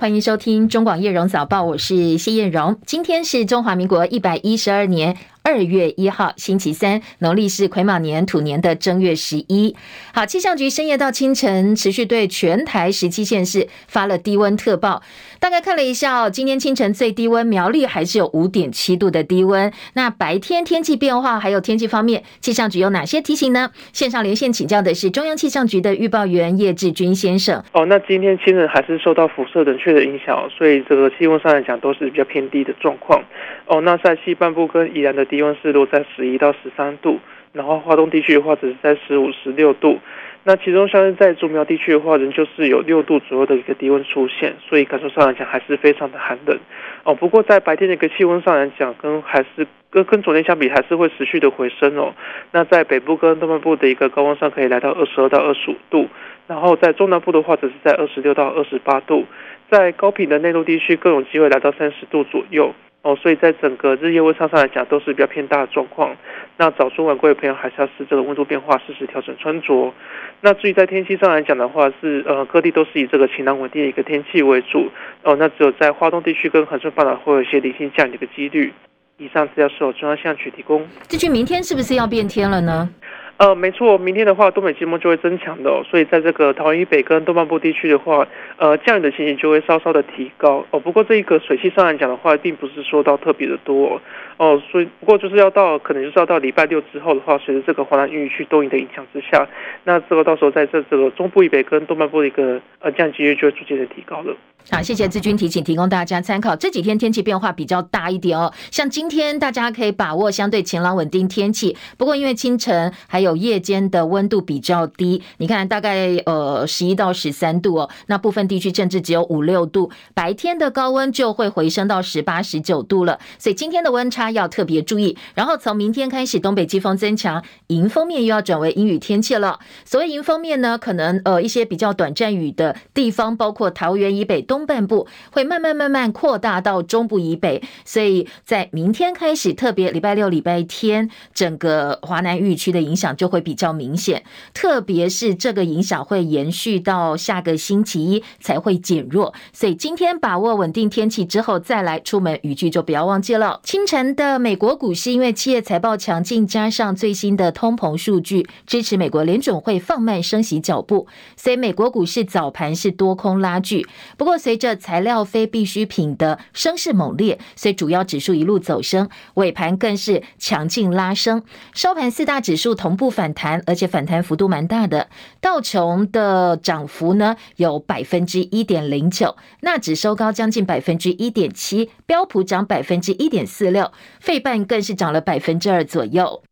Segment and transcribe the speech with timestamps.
[0.00, 2.78] 欢迎收听中广叶荣早报，我是谢燕荣。
[2.86, 9.74] 今天是中华民国一百一十二年二月一号，星期三，农历是癸卯年土年的正月十一。
[10.14, 15.02] 好，气象局深夜到清晨，持续对全台十七县市发了低温特报。
[15.40, 19.72] 大概看了一下哦，今天清晨最低温苗栗还是有五点七度的低温。
[19.94, 23.70] 那白天天气变化还有天气方面，气象局有哪些提醒呢？
[23.92, 27.62] 线上连线请教的是中央气象局的预报员叶志军先生。
[27.72, 33.22] 哦，那今天清晨还是受到辐射冷却的影响，所以这个气温上来讲都是比较偏低的状况。
[33.66, 37.20] 哦，那在西半部跟宜兰的低温是落在十一到十三度，
[37.52, 39.98] 然后华东地区的话只是在十五、十六度。
[40.44, 46.58] 那其中像是在竹苗地区的话，仍旧是有六度左右的一个低温出现，所以感受上来讲还是非常的寒冷。
[47.04, 52.14] 哦，不过在白天的一个气温上来讲，跟还是跟跟昨天相比，还是会持续的回升哦。
[52.52, 56.08] 那在北部跟东半部的一个高温上，可以来到二十二到二十五度，
[56.46, 59.26] 然后在中南部的话，则是在二十六到二十八度。
[59.70, 66.14] 在高屏的内陆地区更有机会来到三十度左右哦，所以在整个日夜温差上来讲都是比较偏大的状况。
[66.56, 69.94] 那早出晚归的朋友还是要视这个温度变化，适时调整穿着。
[70.40, 74.90] 那至于在天气上来讲的话，是呃各地都是以这个晴朗稳定的一个天气为主
[75.22, 75.36] 哦。
[75.38, 78.72] 那只有在花东地区跟恒春半岛会有一些零星降雨的一个几率。
[79.18, 80.86] 以上资料是由中央气象局提供。
[81.08, 82.88] 这句明天是不是要变天了呢？
[83.38, 90.80] 呃，没错，明天的话，东北季风就会增强的，所以在这个桃园以北跟东半部地区的话，呃，降雨的情形就会稍稍的提高哦。
[90.80, 94.02] 不过这一个水汽上来讲的话，并不是说到特别的多，
[94.38, 99.46] 哦，所以不过就是要到可能就是要到礼拜六之后的话，随着这个华南云雨区东移的影响之下，
[99.84, 104.36] 那这个到时候在这这个中部以北跟东半部的一个呃降雨几率就会逐渐的提高了。
[104.70, 106.54] 好，谢谢志军提醒，提供大家参考。
[106.54, 111.74] 这几天天气变化比较大一点哦，像今天大家可以把握相对晴朗稳定天气。
[111.96, 123.18] 不过因为清晨还有夜间的温度比较低，你看大概呃十一到十三度哦，那部分地区甚至只有五六度，白天的高温就会回升到十八、十九度了。
[123.38, 125.16] 所以今天的温差要特别注意。
[125.34, 129.58] 然后从明天开始，东北季风增强，迎风面又要转为阴雨天气了。
[129.84, 134.68] 所谓迎风面呢，可能呃一些比较短暂雨的地方，包括桃园以北东。
[134.68, 144.22] 半部会慢慢慢慢扩大到中部以北，所以在明天开始，特别礼拜六、礼拜天，整个华南雨区的影响就会比较明显。
[144.52, 149.32] 特别是这个影响会延续到下个星期一才会减弱。
[149.54, 153.60] 所以今天把握稳定天气之后再来出门，雨具就不要忘记了。
[153.64, 161.06] 清晨的美国股市因为企业财报强劲，加上最新的通膨数据支持美国联准会放慢升息脚步，
[161.36, 163.86] 所以美国股市早盘是多空拉锯。
[164.16, 171.44] 不过，随着材料非必需品的升势猛烈，所以主要指数一路走升，尾盘更是强劲拉升。
[171.72, 175.08] 收盘四大指数同步反弹，而且反弹幅度蛮大的。
[175.40, 186.42] 道琼的涨幅呢有百分之一点零九，纳指收高将近百分之一点七，标普涨百分之一点四六，费半更是涨了百分之二左右。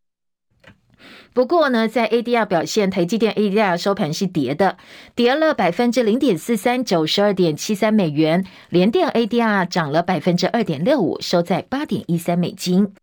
[1.32, 4.78] 不过呢，在 ADR 表现，台积电 ADR 收盘是跌的，
[5.14, 8.46] 跌了百分之零点四三，九十二点七三美元。
[8.70, 12.94] 联电 ADR 涨了百分之二点六五，收在八点一三美金。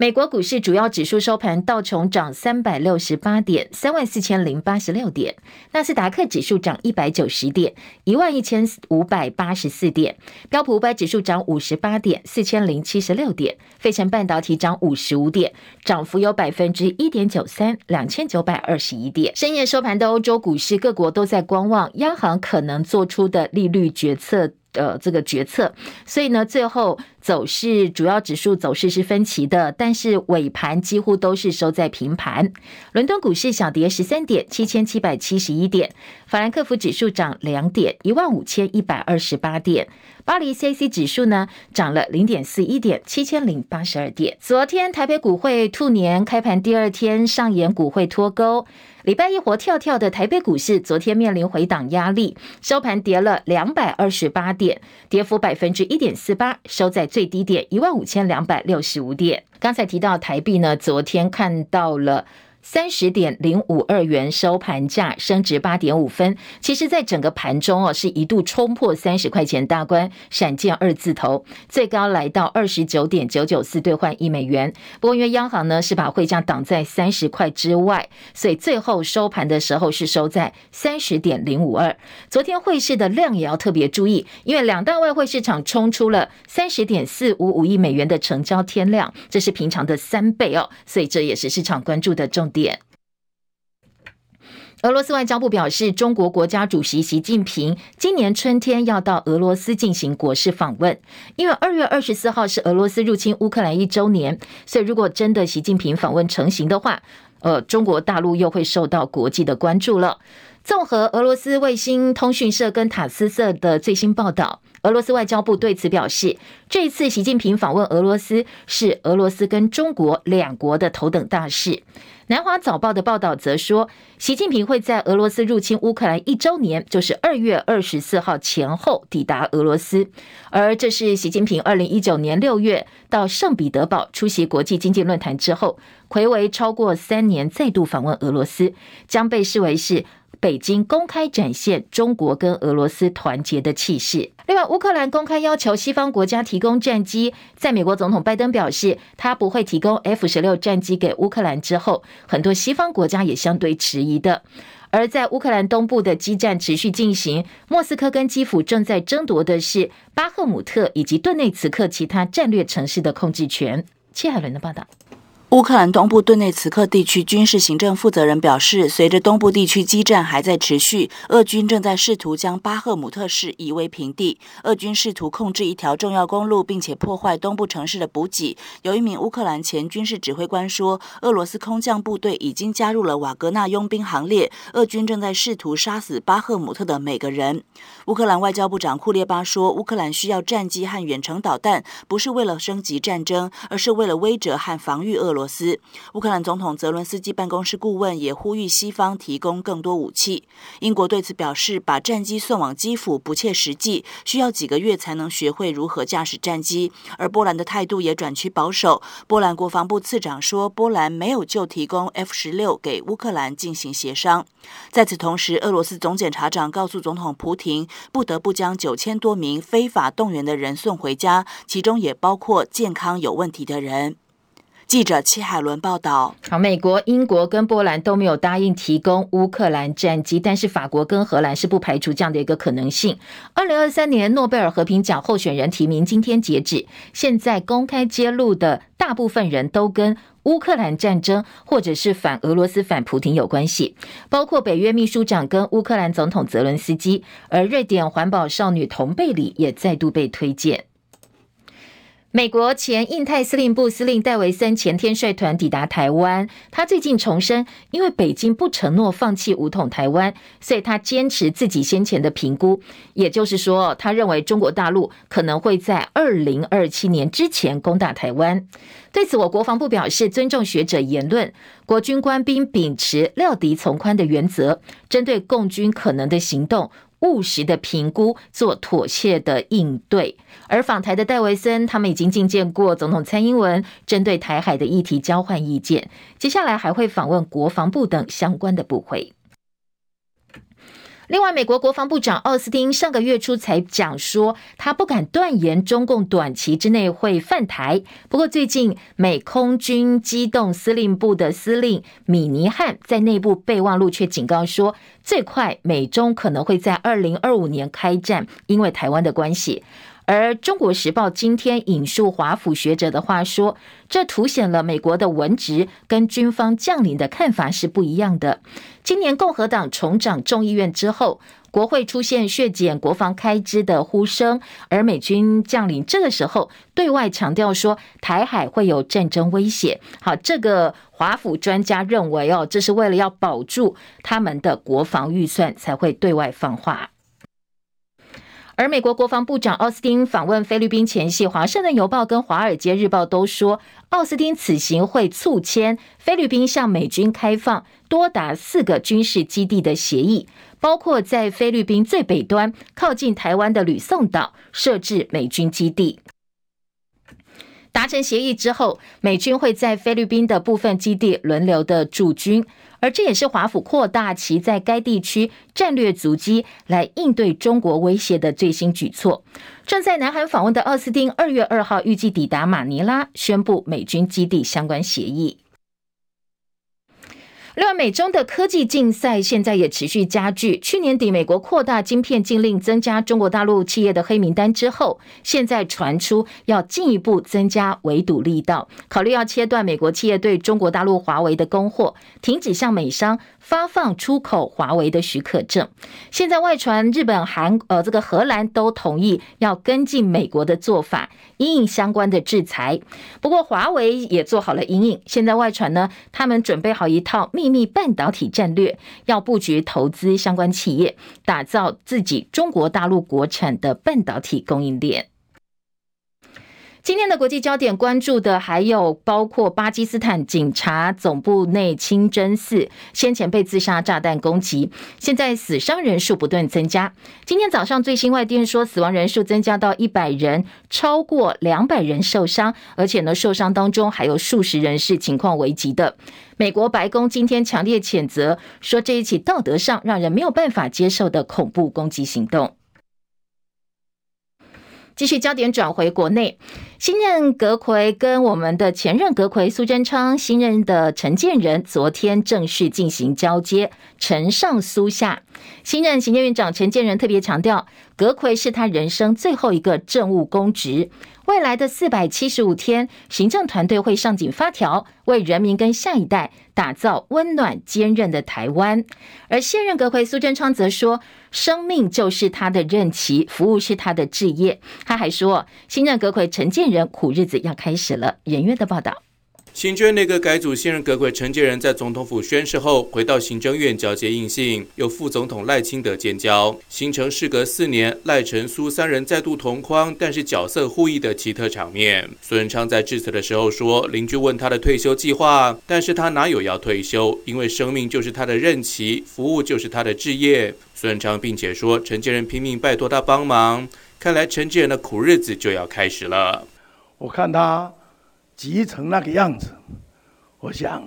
[0.00, 5.34] 美国股市主要指数收盘，道琼涨三百六十八点，三万四千零八十六点；
[5.72, 7.74] 纳斯达克指数涨一百九十点，
[8.04, 10.14] 一万一千五百八十四点；
[10.48, 15.52] 标普五百指数涨五十八点，四千零七十六点；费城半导体涨五十五点，
[15.84, 19.36] 涨幅有百分之一点九三，两千九百二十一点。
[19.36, 24.54] 深夜收盘的欧洲股市，各国都在观望央行可能做出的利率决策。
[24.72, 25.74] 呃，这个决策，
[26.06, 32.52] 所以呢，最后走势主要指数走势是分歧的，但是尾盘几乎都是收在平盘。
[32.92, 35.88] 伦敦股市小跌十三点，七千七百七十一点；
[36.26, 39.86] 法兰克福指数涨两点，一万五千一百二十八点；
[40.24, 44.36] 巴黎 CAC 指数呢涨了零点四一点，七千零八十二点。
[44.40, 48.66] 昨天台北股会兔年开盘第二天上演股会脱钩。
[49.02, 59.44] 礼拜一活跳跳的台北股市，昨天面临回档压力，收盘跌了两百二十八点，跌幅百分之一点四八，收在最低点一万五千两百六十五点。
[59.58, 62.26] 刚才提到台币呢，昨天看到了。
[62.62, 66.36] 三十点零五二元收盘价，升值八点五分。
[66.60, 74.72] 其实，在整个盘中哦，是一度冲破三十块钱大关，闪见二字头，最高来到二十九点九九四兑换一美元。
[75.00, 81.96] 不过，因为央行呢是把汇价挡在三十块之外，所以最后收盘的时候是收在三十点零五二。
[82.28, 92.80] 昨天汇市的量也要特别注意，因为两大外汇市场冲出了三十点四五五亿美元的成交天量，这是平常的三倍哦，所以这也是市场关注的重点。
[94.82, 100.98] 俄罗斯外交部表示，中国国家主席习近平今年春天要到俄罗斯进行国事访问，
[101.36, 107.02] 因为二月二十四号是俄罗斯入侵乌克兰一周年，所以如果真的习近平访问成行的话，
[107.40, 110.18] 呃，中国大陆又会受到国际的关注了。
[110.64, 116.38] 综合俄罗斯卫星通讯社跟塔斯社的最新报道，俄罗斯外交部对此表示，
[116.70, 121.82] 这一次习近平访问俄罗斯是俄罗斯跟中国两国的头等大事。
[122.30, 130.06] 南华早报的报道则说，习近平会在俄罗斯入侵乌克兰一周年，就是二月二十四号前后抵达俄罗斯，
[130.50, 135.76] 而这是习近平二零一九年六月到圣彼得堡出席国际经济论坛之后，
[136.08, 138.74] 睽违超过三年再度访问俄罗斯，
[139.08, 140.04] 将被视为是。
[140.40, 144.30] 北京公开展现中国跟俄罗斯团结的气势。
[144.46, 154.42] 另外，乌克兰公开要求西方国家提供战机，在美国总统拜登表示他不会提供 F 十六战机给乌克兰之后，很多西方国家也相对迟疑的。
[154.92, 163.84] 而在乌克兰东部的激战持续进行，莫斯科跟基辅正在争夺的是巴赫姆特以及顿内茨克其他战略城市的控制权。
[164.12, 164.84] 切海伦的报道。
[165.50, 174.38] 乌克兰东部顿内茨克地区军事行政负责人表示，随着东部地区激战还在持续，俄军正在试图将巴赫姆特市夷为平地。
[174.62, 178.56] 俄军试图控制一条重要公路，并且破坏东部城市的补给。
[178.82, 184.52] 有一名乌克兰前军事指挥官说，俄罗斯空降部队已经加入了瓦格纳佣兵行列。
[184.74, 187.64] 俄军正在试图杀死巴赫姆特的每个人。
[188.06, 195.39] 乌克兰外交部长库列巴说，乌克兰需要战机和远程导弹，不是为了升级战争，而是为了威慑和防御俄罗斯。
[195.40, 195.80] 罗斯，
[196.12, 200.44] 乌克兰总统泽伦斯基办公室顾问也呼吁西方提供更多武器。
[200.80, 206.92] 英国对此表示，把战机送往基辅不切实际，需要几个月才能学会如何驾驶战机。
[207.16, 209.00] 而波兰的态度也转趋保守。
[209.26, 214.44] 波兰国防部次长说，波兰没有就提供 F 十六给乌克兰进行协商。
[214.90, 224.16] 在此同时，俄罗斯总检察长告诉总统普廷，不得不将九千多名非法动员的人送回家，其中也包括健康有问题的人。
[224.90, 233.16] 记者戚海伦报道：美国、英国跟波兰都没有答应提供乌克兰战机，但是法国跟荷兰是不排除这样的一个可能性。
[233.54, 243.94] 二零二三年诺贝尔和平奖候选人提名今天截止，现在公开揭露的大部分人都跟乌克兰战争或者是反俄罗斯、反普廷有关系，
[244.28, 250.86] 包括北约秘书长跟乌克兰总统泽伦斯基，而瑞典环保少女童贝里也再度被推荐。
[252.32, 262.80] 美国前印太司令部司令戴维森前天率团抵达台湾，他最近重申，因为北京不承诺放弃武统台湾，所以他坚持自己先前的评估，
[263.14, 268.64] 也就是说，他认为中国大陆可能会在二零二七年之前攻打台湾。
[269.10, 271.52] 对此，我国防部表示尊重学者言论，
[271.84, 276.92] 国军官兵秉持料敌从宽的原则，针对共军可能的行动。
[277.20, 280.36] 务实的评估，做妥协的应对。
[280.68, 286.10] 而访台的戴维森，他们已经觐见过总统蔡英文，针对台海的议题交换意见。
[286.38, 289.32] 接下来还会访问国防部等相关的部会。
[291.30, 298.02] 另外，美国国防部长奥斯汀上个月初才讲说，他不敢断言中共短期之内会犯台。
[298.28, 309.84] 不过，最近美空军机动司令部的司令米尼汉在内部备忘录却警告说，最快美中可能会在二零二五年开战，因为台湾的关系。
[310.30, 313.76] 而《中国时报》今天引述华府学者的话说，
[314.08, 318.60] 这凸显了美国的文职跟军方将领的看法是不一样的。
[319.02, 321.40] 今年共和党重掌众议院之后，
[321.72, 330.00] 国会出现削减国防开支的呼声，而美军将领这个时候对外强调说，台海会有战争威胁。
[330.20, 337.10] 好，这个华府专家认为哦，这是为了要保住他们的国防预算，才会对外放话。
[338.80, 350.48] 而美国国防部长奥斯汀访问菲律宾前夕，《华盛顿邮报》跟《华尔街日报》都说，奥斯汀此行会促签菲律宾向美军开放多达四个军事基地的协议，
[350.80, 356.18] 包括在菲律宾最北端靠近台湾的吕宋岛设置美军基地。
[357.92, 362.64] 达成协议之后，美军会在菲律宾的部分基地轮流的驻军。
[363.00, 369.42] 而这也是华府扩大其在该地区战略阻击来应对中国威胁的最新举措。
[369.86, 375.58] 正在南韩访问的奥斯汀，二月二号预计抵达马尼拉，宣布美军基地相关协议。
[377.80, 380.78] 另外，美中的科技竞赛现在也持续加剧。
[380.80, 395.88] 去年底，美国扩大晶片禁令，增加中国大陆企业的黑名单之后，现在传出要进一步增加围堵力道，考虑要切断美国企业对中国大陆华为的供货，停止向美商发放出口华为的许可证。
[396.30, 403.00] 现在外传日本、韩呃这个荷兰都同意要跟进美国的做法，因应相关的制裁。
[403.40, 415.28] 不过华为也做好了因应，现在外传呢，他们准备好一套秘密半导体战略，要布局投资相关企业，打造自己中国大陆国产的半导体供应链。
[417.02, 427.14] 今天的国际焦点关注的还有包括巴基斯坦警察总部内清真寺先前被自杀炸弹攻击，现在死伤人数不断增加。
[427.46, 436.16] 今天早上最新外电说，死亡人数增加到一百人，超过两百人受伤，而且呢，受伤当中还有数十人是情况危急的。
[436.58, 442.76] 美国白宫今天强烈谴责，说这一起道德上让人没有办法接受的恐怖攻击行动。
[445.16, 446.56] 继续焦点转回国内，
[447.00, 455.40] 新任阁揆跟我们的前任阁揆苏贞昌，新任的陈建仁昨天正式进行交接，陈上苏下。
[455.82, 461.08] 新任行政院长陈建仁特别强调，阁揆是他人生最后一个政务公职。
[461.46, 469.04] 未来的四百七十五天，行政团队会上紧发条，为人民跟下一代打造温暖坚韧的台湾。
[469.48, 474.80] 而现任阁揆苏贞昌则说，生命就是他的任期，服务是他的志业。
[475.04, 478.36] 他还说，新任阁揆陈建人苦日子要开始了。
[478.44, 479.22] 严约的报道。
[479.72, 492.28] 行政内阁改组新任阁揆陈建仁在总统府宣誓后，回到行政院交接应信，由副总统赖清德建交，形成事隔四年赖陈苏三人再度同框，但是角色互异的奇特场面。
[492.42, 497.38] 苏贞昌在致辞的时候说，邻居问他的退休计划，但是他哪有要退休？
[497.44, 500.74] 因为生命就是他的任期，服务就是他的志业。
[500.96, 506.66] 苏贞昌并且说，陈建仁拼命拜托他帮忙，看来陈建仁的苦日子就要开始了。
[507.20, 507.92] 我看他。
[508.56, 509.72] 急成那个样子，
[510.58, 511.02] 我想，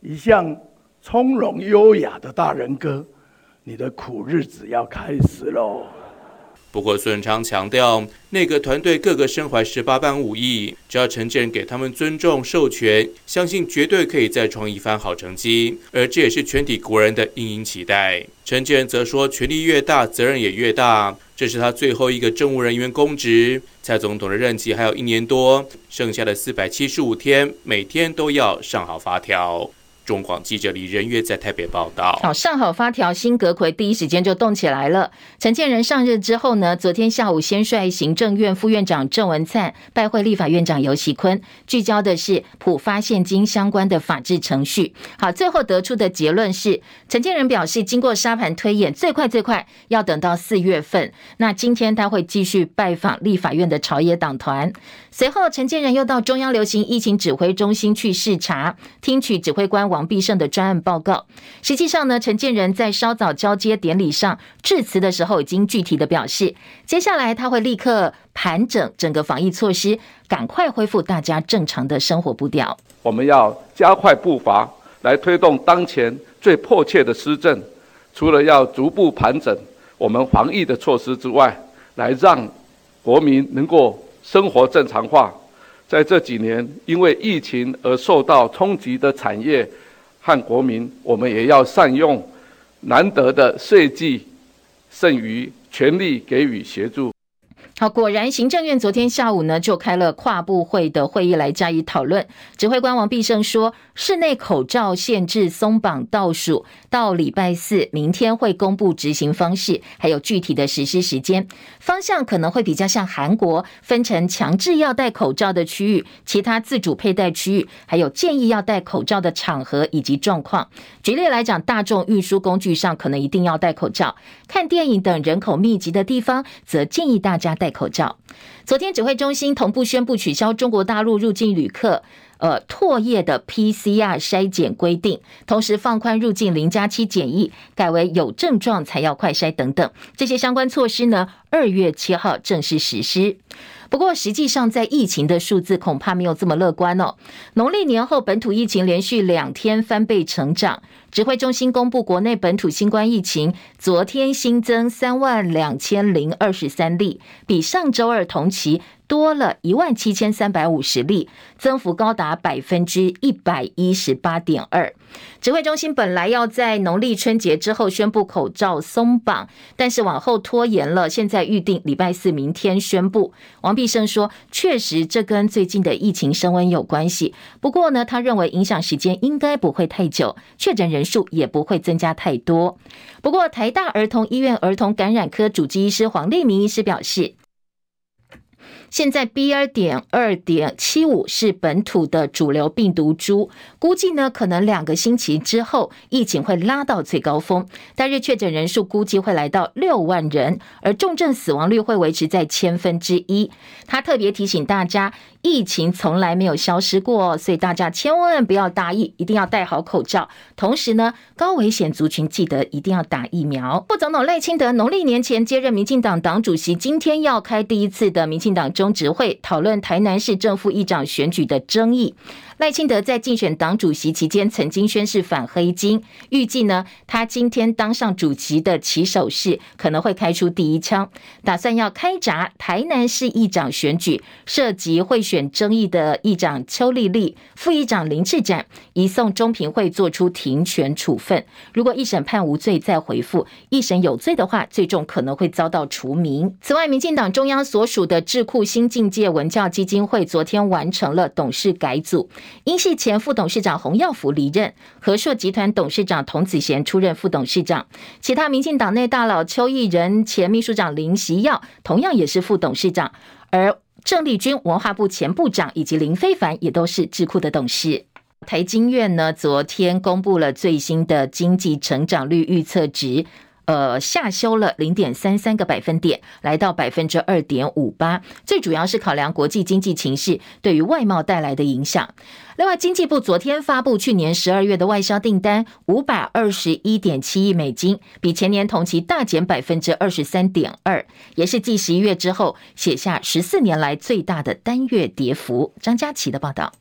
[0.00, 0.56] 一向
[1.02, 3.04] 从容优雅的大仁哥，
[3.62, 5.84] 你的苦日子要开始喽。
[6.72, 15.76] 不过，孙昌强调，内阁团队个个身怀十八般武艺，只要陈建仁给他们尊重授权，相信绝对可以再创一番好成绩。
[15.90, 18.24] 而这也是全体国人的殷殷期待。
[18.44, 21.16] 陈建仁则说，权力越大，责任也越大。
[21.34, 29.68] 这是他最后一个政务人员公职，蔡总统的任期还有一年多，剩下的四百七十五天，每天都要上好发条。
[30.10, 32.18] 中广记者李仁月在台北报道。
[32.20, 35.12] 好，上好发条，新阁揆第一时间就动起来了。
[35.38, 44.92] 陈建仁上任之后呢，昨天下午先率行政院副院长郑文灿拜会立法院长游锡堃，聚焦的是普发现金相关的法制程序。
[45.16, 51.12] 好，最后得出的结论是，陈建仁表示，经过沙盘推演，最快最快要等到四月份。
[51.36, 54.72] 那今天他会继续拜访立法院的朝野党团。
[55.12, 59.99] 随后，陈建仁又到中央流行疫情指挥中心去视察，听取指挥官王。
[60.06, 61.26] 必胜的专案报告，
[61.62, 66.54] 实际上呢，陈建仁在稍早交接典礼上致辞的时候，已经具体的表示，
[66.84, 72.76] 接下来他会立刻盘整整个防疫措施，赶快恢复大家正常的生活步调。
[73.02, 74.68] 我们要加快步伐
[75.02, 77.62] 来推动当前最迫切的施政，
[78.14, 79.56] 除了要逐步盘整
[79.96, 81.56] 我们防疫的措施之外，
[81.94, 82.46] 来让
[83.02, 85.32] 国民能够生活正常化。
[85.88, 89.68] 在这几年因为疫情而受到冲击的产业。
[90.30, 92.24] 和国民，我们也要善用
[92.82, 94.26] 难得的税计，
[94.90, 97.12] 剩余全力给予协助。
[97.80, 102.26] 好，果然行政院昨天下午呢就开了跨部会的会议来加以讨论。
[102.58, 111.48] 指挥官王必胜说，室内口罩限制松绑倒数到礼拜四，明天会公布执行方式，还有具体的实施时间。
[111.78, 120.68] 方向可能会比较像韩国，分成强制要戴口罩的区域，其他自主佩戴区域，还有建议要戴口罩的场合以及状况。
[121.02, 127.69] 举例来讲，大众运输工具上可能一定要戴口罩，看电影等人口密集的地方，则建议大家戴。
[127.70, 128.16] 口罩。
[128.64, 132.02] 昨天指挥中心同步宣布取消中国大陆入境旅客
[132.38, 139.90] 呃唾液的 PCR 筛检规定，同时放宽入境零加七检疫，改为有症状才要快筛等等。
[140.16, 143.38] 这些相关措施呢，二月七号正式实施。
[143.88, 147.16] 不过，实际上在疫情的数字恐怕没有这么乐观哦。
[147.54, 150.80] 农历年后，本土疫情连续两天翻倍成长。
[151.10, 164.94] 指挥中心公布国内本土新冠疫情，昨天新增三万两千零二十三例，比上周二同期多了一万七千三百五十例，增幅高达百分之一百一十八点二。
[165.40, 173.32] 指挥中心本来要在农历春节之后宣布口罩松绑，但是往后拖延了，现在预定礼拜四明天宣布。
[173.62, 182.76] 王必胜说，确实这跟最近的疫情升温有关系，不过呢，他认为影响时间应该不会太久，确诊人人数也不会增加太多。
[183.22, 187.32] 不过，台大儿童医院儿童感染科主治医师黄立明医师表示。
[188.90, 203.48] 现在 B 二点二点七五是本土的主流病毒株，估计呢可能两个星期之后疫情会拉到最高峰，单日确诊人数估计会来到六万人，而重症死亡率会维持在千分之一。
[203.86, 210.28] 他特别提醒大家，疫情从来没有消失过，所以大家千万不要大意，一定要戴好口罩。
[210.56, 213.86] 同时呢，高危险族群记得一定要打疫苗。
[213.88, 218.72] 副总统赖清德农历年前接任民进党党主席，今天要开第一次的民进党。
[218.80, 222.14] 中执会讨论台南市政副议长选举的争议。
[222.60, 231.08] 赖清德在竞选党主席期间曾经宣誓反黑金，预计呢，他今天当上主席的起手式可能会开出第一枪，
[231.42, 241.42] 打算要开闸台南市议长选举，涉及贿选争议的议长邱丽丽、副议长林志展，移送中评会做出停权处分。
[241.72, 246.54] 如果一审判无罪再回复，一审有罪的话，最终可能会遭到除名。
[246.60, 252.28] 此外，民进党中央所属的智库新境界文教基金会昨天完成了董事改组。
[252.64, 257.86] 英系前副董事长洪耀福离任，和硕集团董事长童子贤出任副董事长，
[258.20, 263.12] 其他民进党内大佬邱毅仁、前秘书长林锡耀同样也是副董事长，
[263.50, 268.06] 而郑丽君文化部前部长以及林非凡也都是智库的董事。
[268.46, 273.26] 台经院呢，昨天公布了最新的经济成长率预测值。
[273.70, 278.20] 呃，下修了零点三三个百分点，来到百分之二点五八。
[278.44, 282.12] 最主要是考量国际经济情势对于外贸带来的影响。
[282.56, 295.72] 另外，经济部昨天发布去年十二月的外销订单五百二十一点七亿美金，比前年同期大减百分之二十三点二，也是继十一月之后写下十四年来最大的单月跌幅。
[295.80, 296.72] 张佳琪的报道。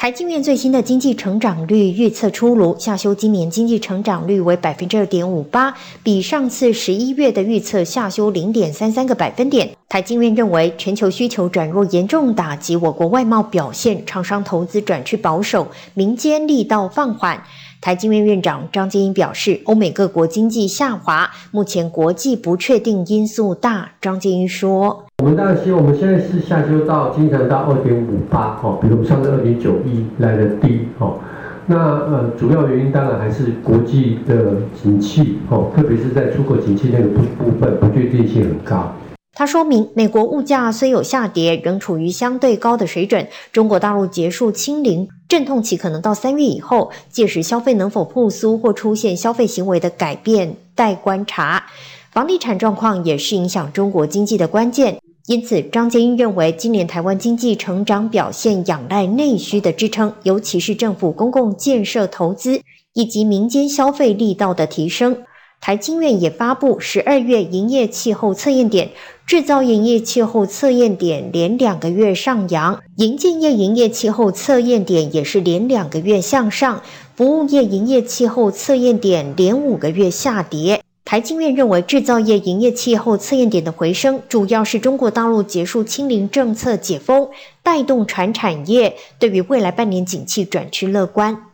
[0.00, 5.74] 台经院最新的经济成长率预测出炉，下修今年经济成长率为百分之二点五八，
[6.04, 9.68] 比上次十一月的预测下修零点三三个百分点。
[9.88, 17.42] 台经院认为，全球需求转弱严重打击我国外贸表现，厂商投资转趋保守，民间力道放缓。
[17.80, 23.90] 台经院院长张金英表示，欧美各国经济下滑，目前国际不确定因素大。
[24.00, 31.18] 张金英说：“我们当然希望我们现在是下修到经常到二点五八，哦，比如上次二点九一来的低，哦，
[31.66, 38.92] 那呃主要原因当然还是国际的景气，哦，特别是在出口景气那个部部分不确定性很高。”
[39.34, 43.26] 他说明，美国物价虽有下跌，仍处于相对高的水准。
[43.52, 51.64] 中国大陆结束清零，阵痛期可能到三月以后，届时消费能否复苏或出现消费行为的改变，待观察。
[52.12, 54.98] 房地产状况也是影响中国经济的关键。
[55.28, 62.62] 因此，张建英认为，今年台湾经济成长表现仰赖内需的支撑，尤其是政府公共建设投资
[62.94, 65.18] 以及民间消费力道的提升。
[65.60, 68.88] 台经院也发布十二月营业气候测验点，
[69.26, 76.80] 制造业营业气候测验点连两个月上扬，营建业营业气候测验点也是连两个月向上，
[77.14, 80.80] 服务业营业气候测验点连五个月下跌。
[81.08, 87.30] 台经院认为，制造业营业气候测验点的回升，主要是中国大陆结束清零政策解封，
[87.62, 91.46] 带动传产业，对于未来半年景气转趋乐观。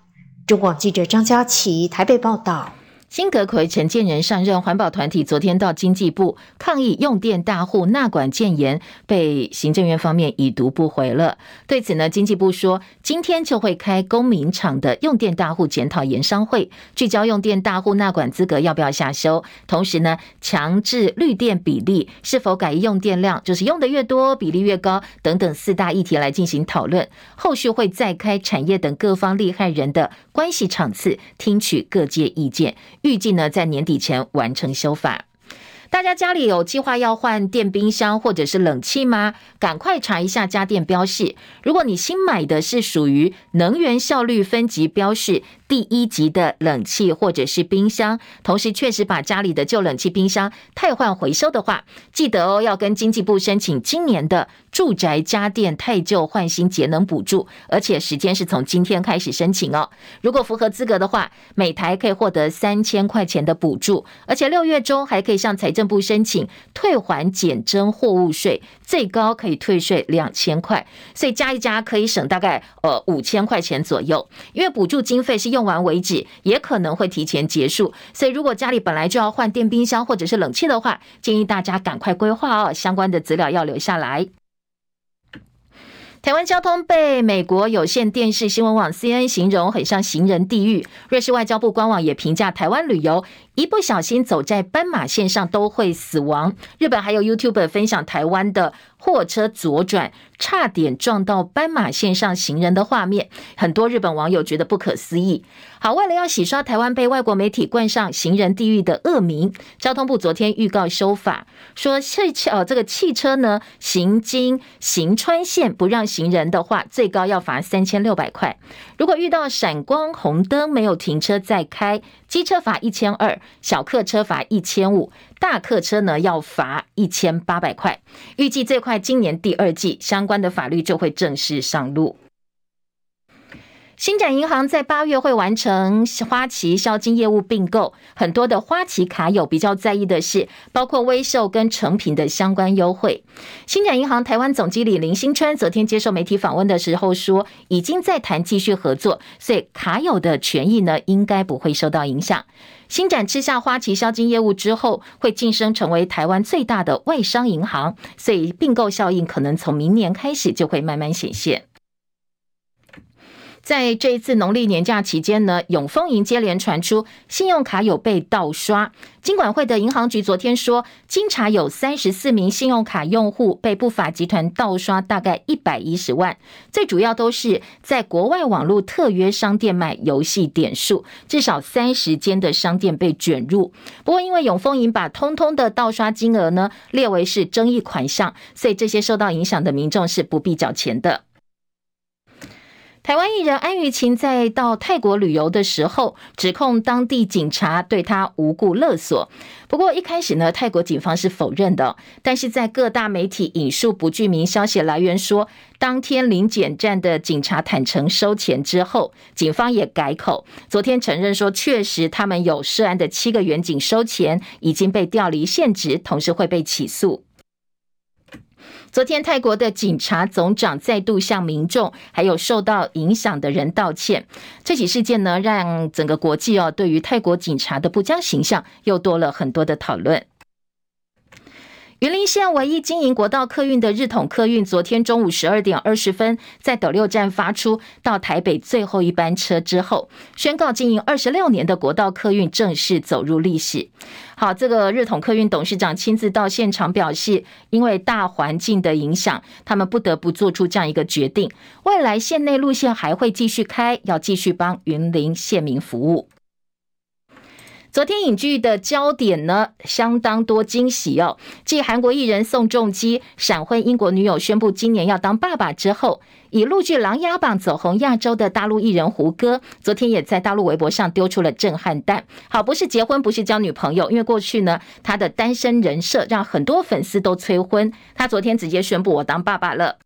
[0.45, 2.73] 中广记者张佳琪台北报道。
[3.15, 11.39] 新阁揆陈建仁上任，环保团体昨天到经济部抗议用电大户纳管建言，被行政院方面已读不回了。
[11.69, 27.09] 对此呢，经济部说今天就会开公民场的用电大户检讨研商会，聚焦用电大户纳管资格要不要下修，同时呢，强制绿电比例是否改用电量，就是用的越多比例越高等等四大议题来进行讨论。
[27.37, 32.75] 后续会再开产业等各方利害人的关系场次，听取各界意见。
[33.05, 35.27] 预计呢，在年底前完成修法。
[35.91, 39.35] 大家家里有计划要换电冰箱或者是冷气吗？
[39.59, 41.37] 赶快查一下家电标示。
[41.63, 59.89] 如果你新买的是属于能源效率分级标示第一级的冷气或者是冰箱，同时确实把家里的旧冷气、冰箱汰换回收的话，记得哦，要跟经济部申请今年的住宅家电汰旧换新节能补助，而且时间是从今天开始申请哦。
[60.21, 74.29] 如果符合资格的话，每台可以获得三千块钱的补助，而且六月中还可以向财政部申请退还减征货物税，最高可以退税两千块，所以加一加可以省大概呃五千块钱左右。
[74.53, 84.27] 因为补助经费是用完为止，也可能会提前结束，所以如果家里本来就要换电冰箱或者是冷气的话，建议大家赶快规划哦，相关的资料要留下来。
[86.21, 90.87] 台湾交通被美国有线电视新闻网 C N 形容很像行人地狱。
[91.11, 93.23] 瑞士外交部官网也评价台湾旅游
[93.57, 96.55] 一不小心走在斑马线上都会死亡。
[96.79, 98.73] 日本还有 YouTube 分享台湾的
[99.05, 105.45] 货车左转差点撞到斑马线上行人的画面，很多日本网友觉得不可思议。
[105.79, 118.57] 好，为了要洗刷台湾被外国媒体冠上行人地狱的恶名，交通部昨天预告修法，说汽车呃这个汽车呢行经行穿线不让行人的话，最高要罚三千六百块。
[118.97, 125.13] 如果遇到闪光红灯没有停车再开，机车罚一千二，小客车罚一千五，
[125.45, 128.01] 大客车呢要罚一千八百块。
[128.39, 132.17] 预计最快今年第二季相关的法律就会正式上路。
[133.99, 143.23] 星展银行在八月会完成花旗销金业务并购，很多的花旗卡友比较在意的是，包括威秀跟诚品的相关优惠。
[143.67, 152.47] 星展银行台湾总经理林新川昨天接受媒体访问的时候说，已经在谈继续合作，所以卡友的权益呢应该不会受到影响。
[152.89, 161.65] 新展吃下花旗销金业务之后，会晋升成为台湾最大的外商银行，所以并购效应可能从明年开始就会慢慢显现。
[163.65, 168.93] 在这一次农历年假期间呢，永丰银接连传出信用卡有被盗刷。
[169.23, 176.37] 金管会的银行局昨天说，经查有三十四名信用卡用户被不法集团盗刷，大概一百一十万。
[176.71, 183.73] 最主要都是在国外网络特约商店买游戏点数，至少三十间的商店被卷入。
[184.05, 191.23] 不过，因为永丰银把通通的盗刷金额呢列为是争议款项，所以这些受到影响的民众是不必缴钱的。
[193.05, 199.29] 台湾艺人安于晴在到泰国旅游的时候，指控当地警察对他无故勒索。
[199.69, 201.97] 不过一开始呢，泰国警方是否认的。
[202.23, 205.47] 但是在各大媒体引述不具名消息来源说，
[205.79, 217.23] 当天临检站的警察坦承收钱之后，警方也改口，昨天承认说，确实他们有涉案的七个员警收钱已经被调离现职，同时会被起诉。
[218.91, 224.27] 昨天，泰国的警察总长再度向民众还有受到影响的人道歉。
[224.63, 230.25] 这起事件呢，让整个国际哦，对于泰国警察的不佳形象又多了很多的讨论。
[232.01, 243.89] 云林县唯一经营国道客运的日统客运，昨天中午十二点二十分在斗六站发出到台北最后一班车之后，宣告经营二十六年的国道客运正式走入历史。
[244.37, 251.49] 好，这个日统客运董事长亲自到现场表示，因为大环境的影响，他们不得不做出这样一个决定。
[251.85, 256.29] 未来县内路线还会继续开，要继续帮云林县民服务。
[257.95, 261.37] 昨天影剧的焦点呢，相当多惊喜哦。
[261.65, 272.25] 继韩国艺人宋仲基闪婚英国女友宣布今年要当爸爸之后，以陆剧《琅琊榜》走红亚洲的大陆艺人胡歌，昨天也在大陆微博上丢出了震撼弹。
[272.49, 277.93] 好，不是结婚，不是交女朋友，因为过去呢，他的单身人设让很多粉丝都催婚。
[278.17, 279.99] 他昨天直接宣布我当爸爸了。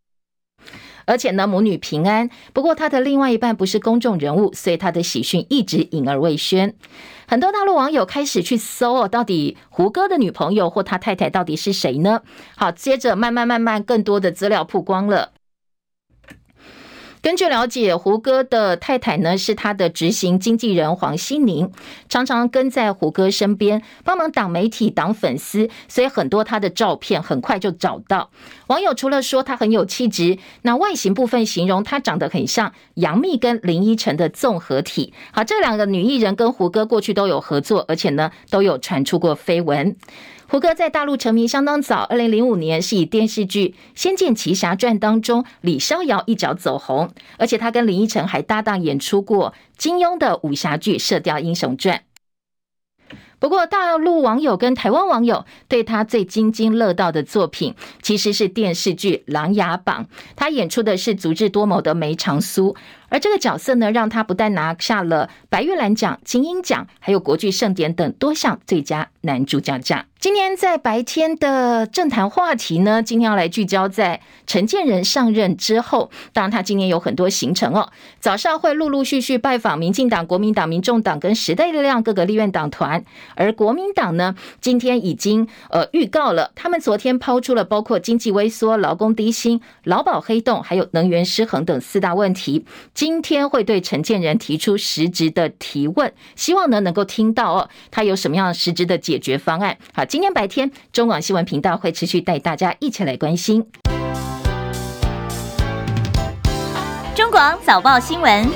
[1.09, 2.29] 而且呢，母女平安。
[2.53, 6.75] 不过他的另外一半不是公众人物，所以他的喜讯一直隐而未宣。
[7.27, 12.21] 很多大陆网友开始去搜哦，到底胡歌的女朋友或他太太到底是谁呢？
[12.57, 15.33] 好，接着慢慢慢慢，更多的资料曝光了。
[17.21, 21.71] 根据了解，胡歌的太太呢是他的执行经纪人黄熙宁，
[22.09, 28.31] 常常跟在胡歌身边帮忙挡媒体、挡粉丝，所以很多他的照片很快就找到。
[28.69, 35.13] 网友除了说他很有气质，那外形部分形容他长得很像杨幂跟林依晨的综合体。
[35.33, 39.97] 好，这两个女艺人跟胡歌过去都有合作，而且呢都有传出过绯闻。
[40.51, 51.97] 胡歌在大陆成名相当早，二零零五年是以电视剧《仙剑奇侠传》当中李逍遥一角走红，而且他跟林依晨还搭档演出过金庸的武侠剧《射雕英雄传》。
[53.39, 60.05] 不过，大陆网友跟台湾网友对他最津津乐道的作品，其实是电视剧《琅琊榜》。
[60.35, 62.75] 他演出的是足智多谋的梅长苏，
[63.09, 70.05] 而这个角色呢，让他不但拿下了白玉兰奖、金鹰奖，还有国剧盛典等多项最佳男主角奖。
[70.19, 77.89] 今天在白天的政坛话题呢，今天要来聚焦在陈建仁上任之后，当然他今年有很多行程哦。
[78.19, 83.05] 早上会陆陆续续拜访民进党、国民党、民众党跟时代力量各个立院党团，
[83.37, 92.67] 而国民党呢，今天已经呃预告了，他们昨天抛出了包括经济萎缩、劳工低薪、劳保黑洞，还有能源失衡等四大问题。
[92.99, 99.79] 今天会对陈建仁提出实质的提问，希望呢能够听到哦，他有什么样实质的解决方案。
[99.95, 100.05] 好。
[100.05, 103.65] 今天白天，中广新闻频道会持续带大家一起来关心
[107.15, 108.51] 中广早报新闻。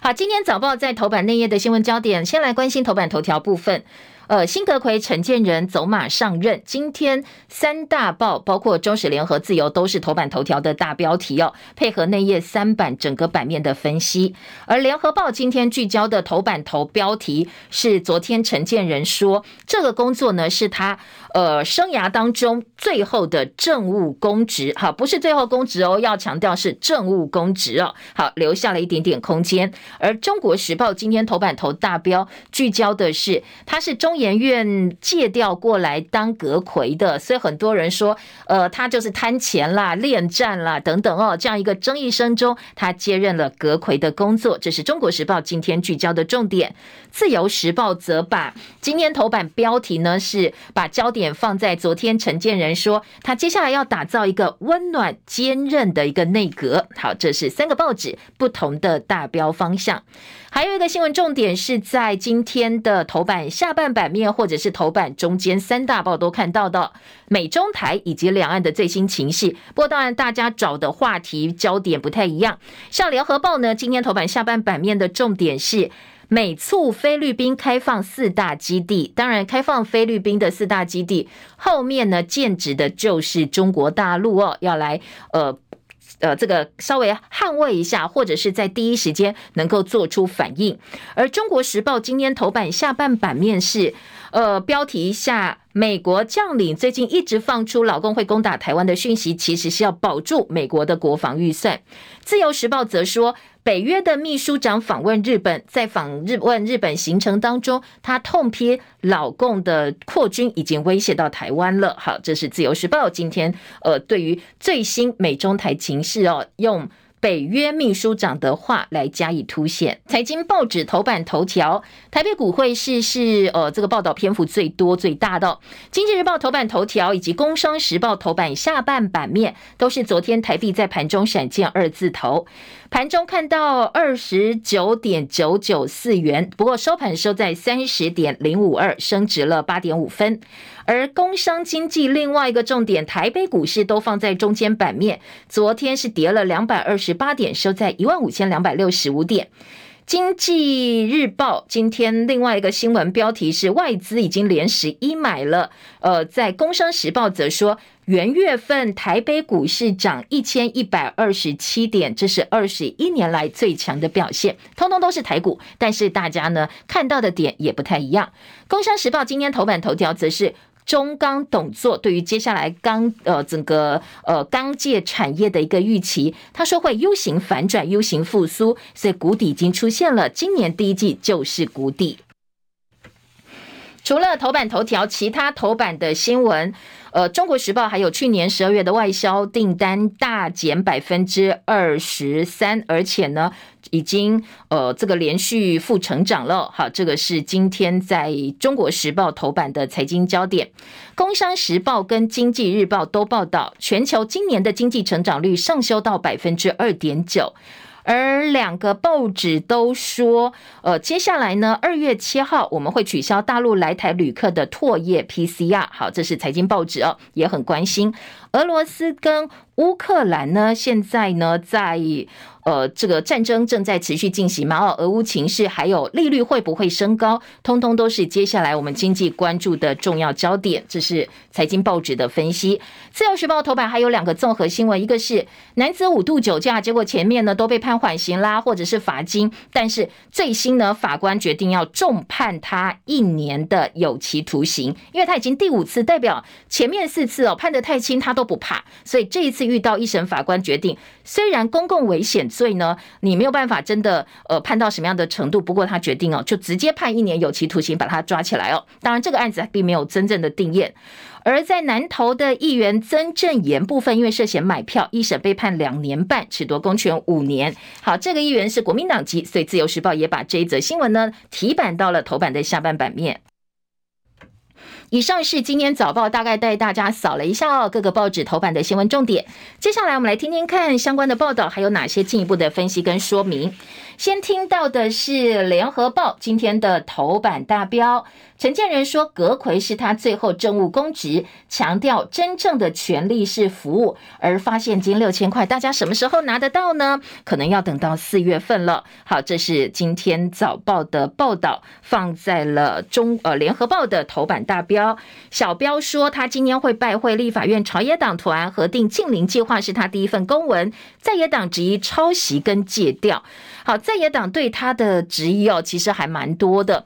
[0.00, 3.84] 好，今天早报在头版内页的新闻焦点，先来关心头版头条部分。
[4.28, 14.34] 呃，新阁揆陈建仁走马上任，今天三大报包括中时联合、自由都是头版头条的大标题哦，配合内页三版整个版面的分析。
[14.66, 20.98] 而联合报今天聚焦的头版头标题是昨天陈建仁说，这个工作呢是他
[21.36, 29.72] 呃生涯当中最后的政务公职，好，不是最后公职哦，要强调是政务公职哦，好，留下了一点点空间。
[30.00, 34.16] 而中国时报今天头版头大标聚焦的是他是中。
[34.16, 44.56] 研院借调过来当阁揆的，所以很多人说，呃，他就是贪钱啦、恋战啦等等哦，这样一个争议声中，他接任了阁揆的工作。
[44.56, 46.74] 这是中国时报今天聚焦的重点。
[47.10, 56.88] 自由时报则把今天头版标题呢，是把焦点放在昨天陈建仁说，他接下来要打造一个温暖坚韧的一个内阁。
[56.96, 60.02] 好，这是三个报纸不同的大标方向。
[60.50, 66.92] 还有一个新闻重点是在今天的头版下半版面，或者是头版中间三大报都看到的
[67.28, 69.54] 美中台以及两岸的最新情势。
[69.74, 72.58] 不过当然，大家找的话题焦点不太一样。
[72.90, 75.90] 像联合报呢，今天头版下半版面的重点是
[76.28, 79.12] 美促菲律宾开放四大基地。
[79.14, 85.00] 当然，开放菲律宾的四大基地后面呢，建指的就是中国大陆哦，要来
[85.32, 85.58] 呃。
[86.20, 90.78] 呃，这个稍微捍卫一下，或者是在第一时间能够做出反应。
[91.14, 93.92] 而中国时报今天头版下半版面是，
[94.36, 101.80] 呃，标题下，美国将领最近一直放出老共会攻打台湾的讯息，其实是要保住美国的国防预算。
[102.20, 103.34] 自由时报则说。
[103.62, 111.96] 北约的秘书长访问日本，在访日问日本行程当中，他痛批老共的扩军已经威胁到台湾了。
[111.98, 116.88] 好，这是自由时报今天呃对于最新美中台情势哦用。
[117.26, 120.00] 北约秘书长的话来加以凸显。
[120.06, 125.58] 财经报纸头版头条，台北股会是是呃这个报道篇幅最多最大的。
[125.90, 132.46] 经济日报头版头条以及工商时报头版下半版面都是昨天台币在盘中闪见二字头，
[132.90, 140.40] 盘中看到二十九点九九四元，不过收盘收在三十点零五二，升值了八点五分。
[140.86, 145.20] 而工商经济另外一个重点，台北股市都放在中间版面。
[145.48, 149.48] 昨天是跌了两百二十八点，收在一万五千两百六十五点。
[150.06, 155.72] 经济日报今天另外一个新闻标题是外资已经连十一买了。
[155.98, 164.56] 呃，在工商时报则说，元月份台北股市涨一千一百二十七点，这是二十一年来最强的表现。
[164.76, 168.32] 通通都是台股，但是大家呢看到的点也不太一样。
[168.68, 170.54] 工商时报今天头版头条则是。
[170.86, 182.20] 中钢董座对于接下来钢呃整个呃钢界产业的一个预期，他说会 U 型反转，U 型复苏，所以谷底已经出现了，今年第一季就是谷底。
[184.04, 186.72] 除了头版头条，其他头版的新闻。
[187.12, 193.50] 呃，中国时报还有去年十二月的外销订单大减百分之二十三，而且呢，
[193.90, 196.70] 已经呃这个连续负成长了。
[196.74, 200.70] 好，这个是今天在中国时报头版的财经焦点。
[201.14, 207.54] 工商时报跟经济日报都报道，全球今年的经济成长率上修到百分之二点九。
[208.08, 215.88] 而两个报纸都说，呃，接下来呢，二月七号我们会取消大陆来台旅客的唾液 PCR。
[215.90, 218.14] 好，这是财经报纸哦，也很关心
[218.52, 222.00] 俄罗斯跟乌克兰呢，现在呢在。
[222.66, 224.76] 呃，这个战争正在持续进行嘛？
[224.84, 230.84] 哦，俄乌情势还有利率会不会升高，通通都是接下来我们经济关注的重要焦点。
[230.88, 232.80] 这是财经报纸的分析。
[233.12, 248.84] 自由时报头版还有两个综合新闻，一个是男子五度酒驾，结果前面呢都被判缓刑啦，或者是罚金，但是最新呢法官决定要重判他一年的有期徒刑，因为他已经第五次，代表前面四次哦判得太轻，他都不怕。
[249.04, 258.86] 所以这一次遇到一审法官决定，虽然公共危险罪呢，你没有办法真的呃判到什么样的程度，不过他决定哦，就直接判一年有期徒刑，把他抓起来哦。
[259.00, 260.94] 当然，这个案子并没有真正的定验。
[261.44, 267.74] 而在南投的议员曾正言部分，因为涉嫌买票，一审被判两年半，褫夺公权五年。
[268.02, 273.42] 好，这个议员是国民党籍，所以自由时报也把这一则新闻呢提版到了头版的下半版面。
[275.10, 279.46] 以上是今天早报大概带大家扫了一下哦，各个报纸头版的新闻重点。
[279.78, 283.72] 接下来我们来听听看相关的报道，还有哪些进一步的分析跟说明。
[284.18, 288.24] 先听到的是联合报今天的头版大标，
[288.58, 297.20] 陈建仁说阁揆是他最后政务公职，强调真正的权力是服务，而发现金六千块，大家什么时候拿得到呢？
[297.44, 299.04] 可能要等到四月份了。
[299.24, 305.18] 好，这是今天早报的报道，放在了中呃联合报的头版大标。
[305.50, 310.90] 小标说他今年会拜会立法院朝野党团，核定禁零计划是他第一份公文，
[311.20, 313.42] 在野党质疑抄袭跟借调。
[313.84, 317.04] 好，在野党对他的质疑哦，其实还蛮多的。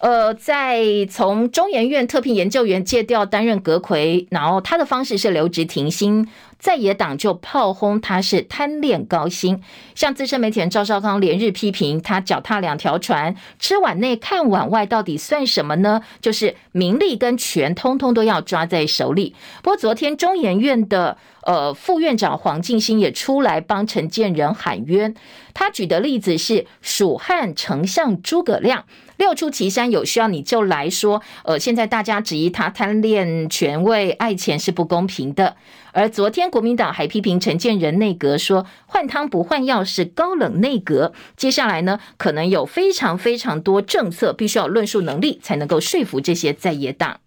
[0.00, 6.26] 呃，在从中研院特聘研究员借调担任阁揆，然后他的方式是留职停薪。
[6.58, 9.62] 在野党就炮轰他是贪恋高薪，
[9.94, 16.02] 像资深媒体人赵少康连日批评他脚踏两条船，吃碗内看碗外，到底算什么呢？
[16.20, 19.34] 就是名利跟权，通通都要抓在手里。
[19.62, 25.14] 不过昨天中研院的呃副院长黄进兴也出来帮陈建仁喊冤，
[25.60, 28.86] 他举的例子是蜀汉丞相诸葛亮。
[29.18, 31.20] 六出祁山，有需要你就来说。
[31.44, 35.56] 呃，现在大家质疑他贪恋权位、爱钱是不公平的。
[35.92, 41.12] 而昨天国民党还批评陈建仁内阁说换汤不换药是高冷内阁。
[41.36, 47.20] 接下来呢，可能有非常非常多政策必须要论述能力才能够说服这些在野党。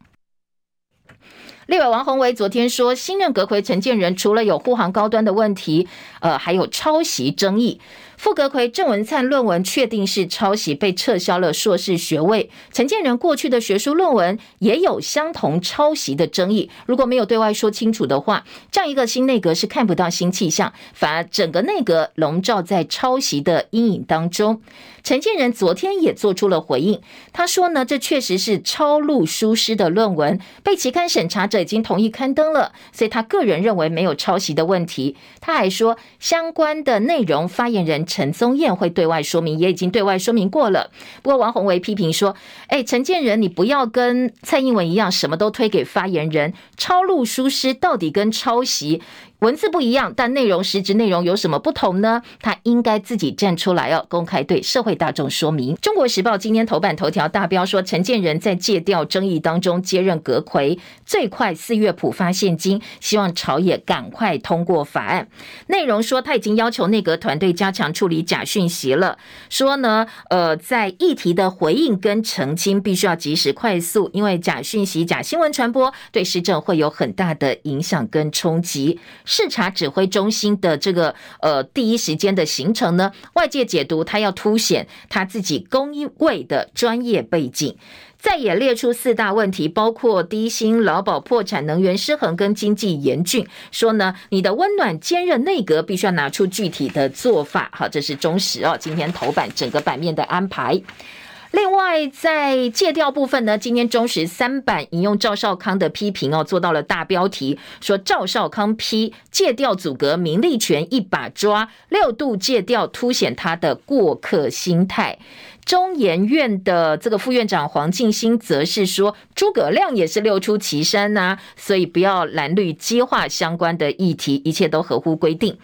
[1.67, 5.87] 立委王鸿薇昨天说，新任阁揆陈建仁除了有护航高端的问题，
[6.19, 7.79] 呃，还有抄袭争议。
[8.23, 12.49] 傅格奎郑文灿论文确定是抄袭，被撤销了硕士学位。
[12.71, 16.69] 陈建仁过去的学术论文也有相同抄袭的争议。
[16.85, 24.61] 如果没有对外说清楚的话，这样一个新内阁是看不到新气象，反而整个内阁笼罩在抄袭的阴影当中。
[25.03, 27.01] 陈建仁昨天也做出了回应，
[27.33, 35.17] 他说呢，这确实是抄录书师的论文，被期刊审查者已经同意刊登了，所以他个人认为没有抄袭的问题。
[35.41, 40.89] 他还说，相关的内容发言人陈宗彦会对外说明，也已经对外说明过了。
[41.21, 42.33] 不过王鸿薇批评说，
[42.67, 49.01] 哎，陈建仁，你不要跟蔡英文一样，什么都推给发言人，抄录书师到底跟抄袭？
[49.43, 52.21] 文字不一样，但内容实质内容有什么不同呢？
[52.41, 55.75] 他应该自己站出来哦，公开对社会大众说明。
[55.81, 65.27] 中国时报今天头版头条大标说，陈建仁在借调争议当中接任阁揆，最快四月普发现金，希望朝野赶快通过法案。
[65.67, 69.17] 内容说他已经要求内阁团队加强处理假讯息了，
[69.49, 79.01] 说呢，呃，在议题的回应跟澄清必须要及时快速，因为假讯息、假新闻传播对施政会有很大的影响跟冲击。
[79.35, 87.75] 视察指挥中心的这个呃第一时间的行程呢，外界解读他要凸显他自己公卫的专业背景，
[88.19, 97.71] 再也列出四大问题，包括低薪、劳保、破产、能源失衡跟经济严峻，说呢，你的温暖坚韧内阁必须要拿出具体的做法。
[97.73, 100.79] 好，这是中时哦，今天头版整个版面的安排。
[101.53, 115.19] 另外，在借调部分呢，今天中时三版引用赵少康的批评哦，做到了大标题，说赵少康批借调阻隔名利权一把抓，六度借调凸显他的过客心态。
[115.63, 125.55] 中研院的这个副院长黄进兴则是说，诸葛亮也是六出祁山呐，所以不要蓝绿激化相关的议题，一切都合乎规定。